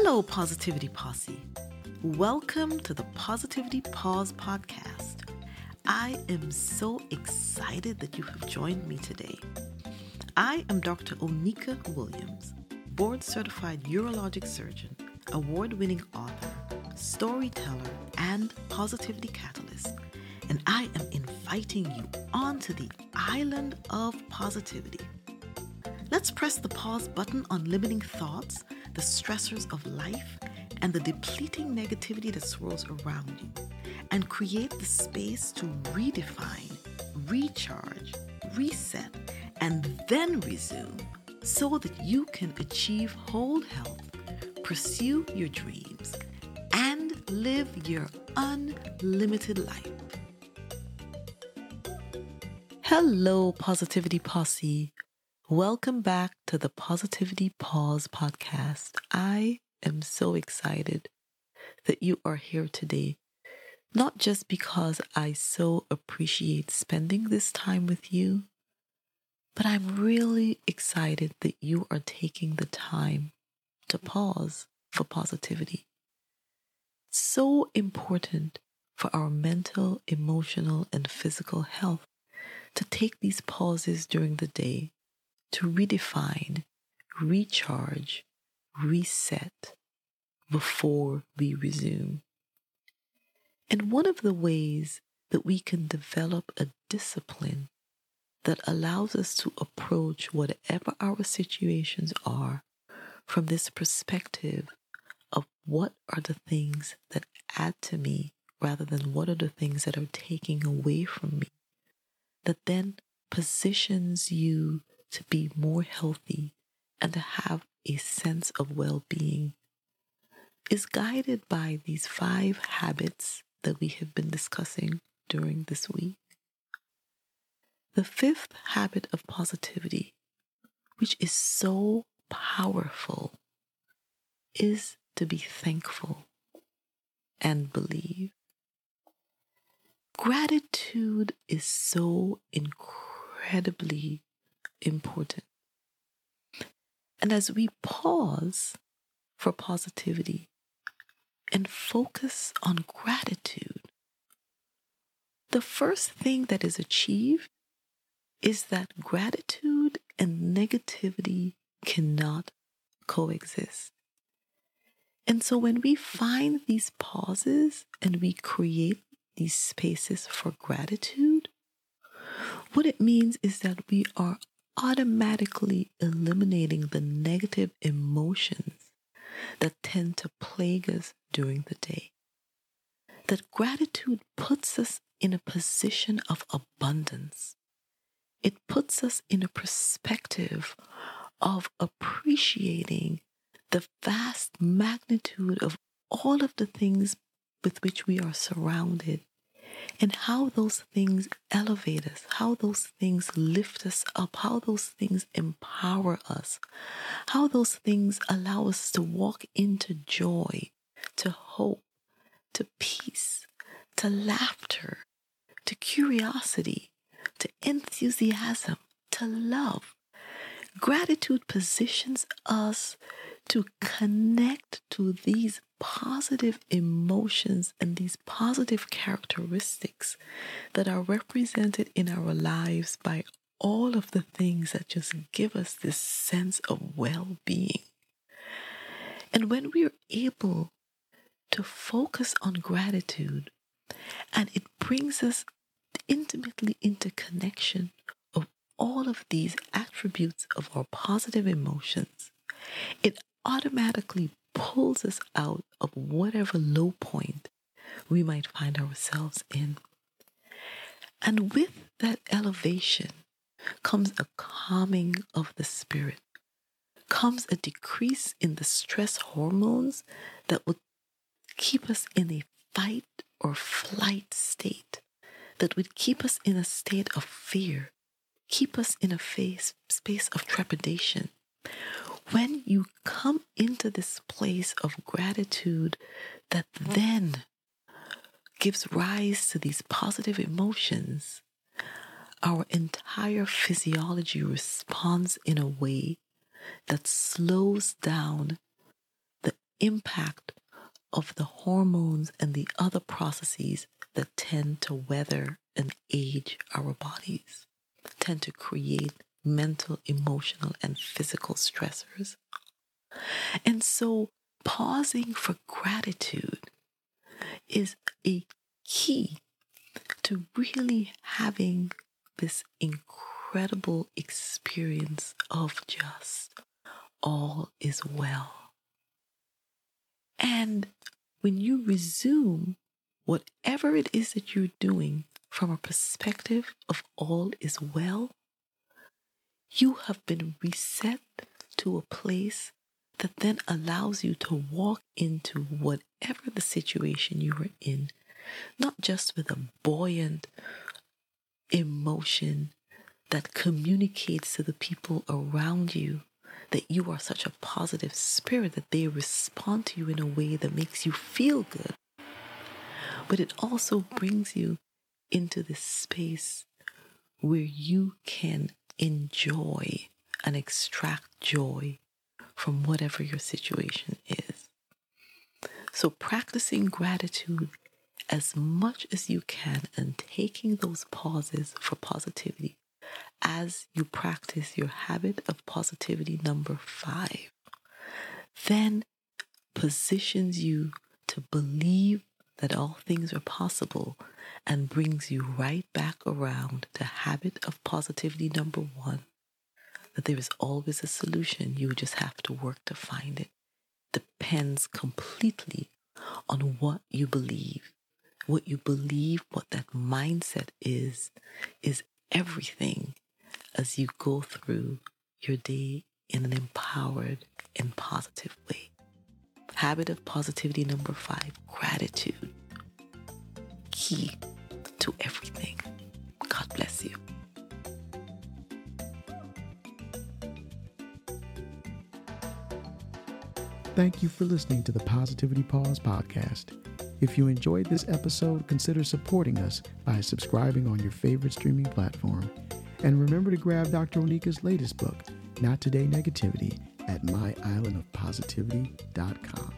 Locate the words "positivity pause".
3.16-4.32, 56.68-58.08, 434.98-436.00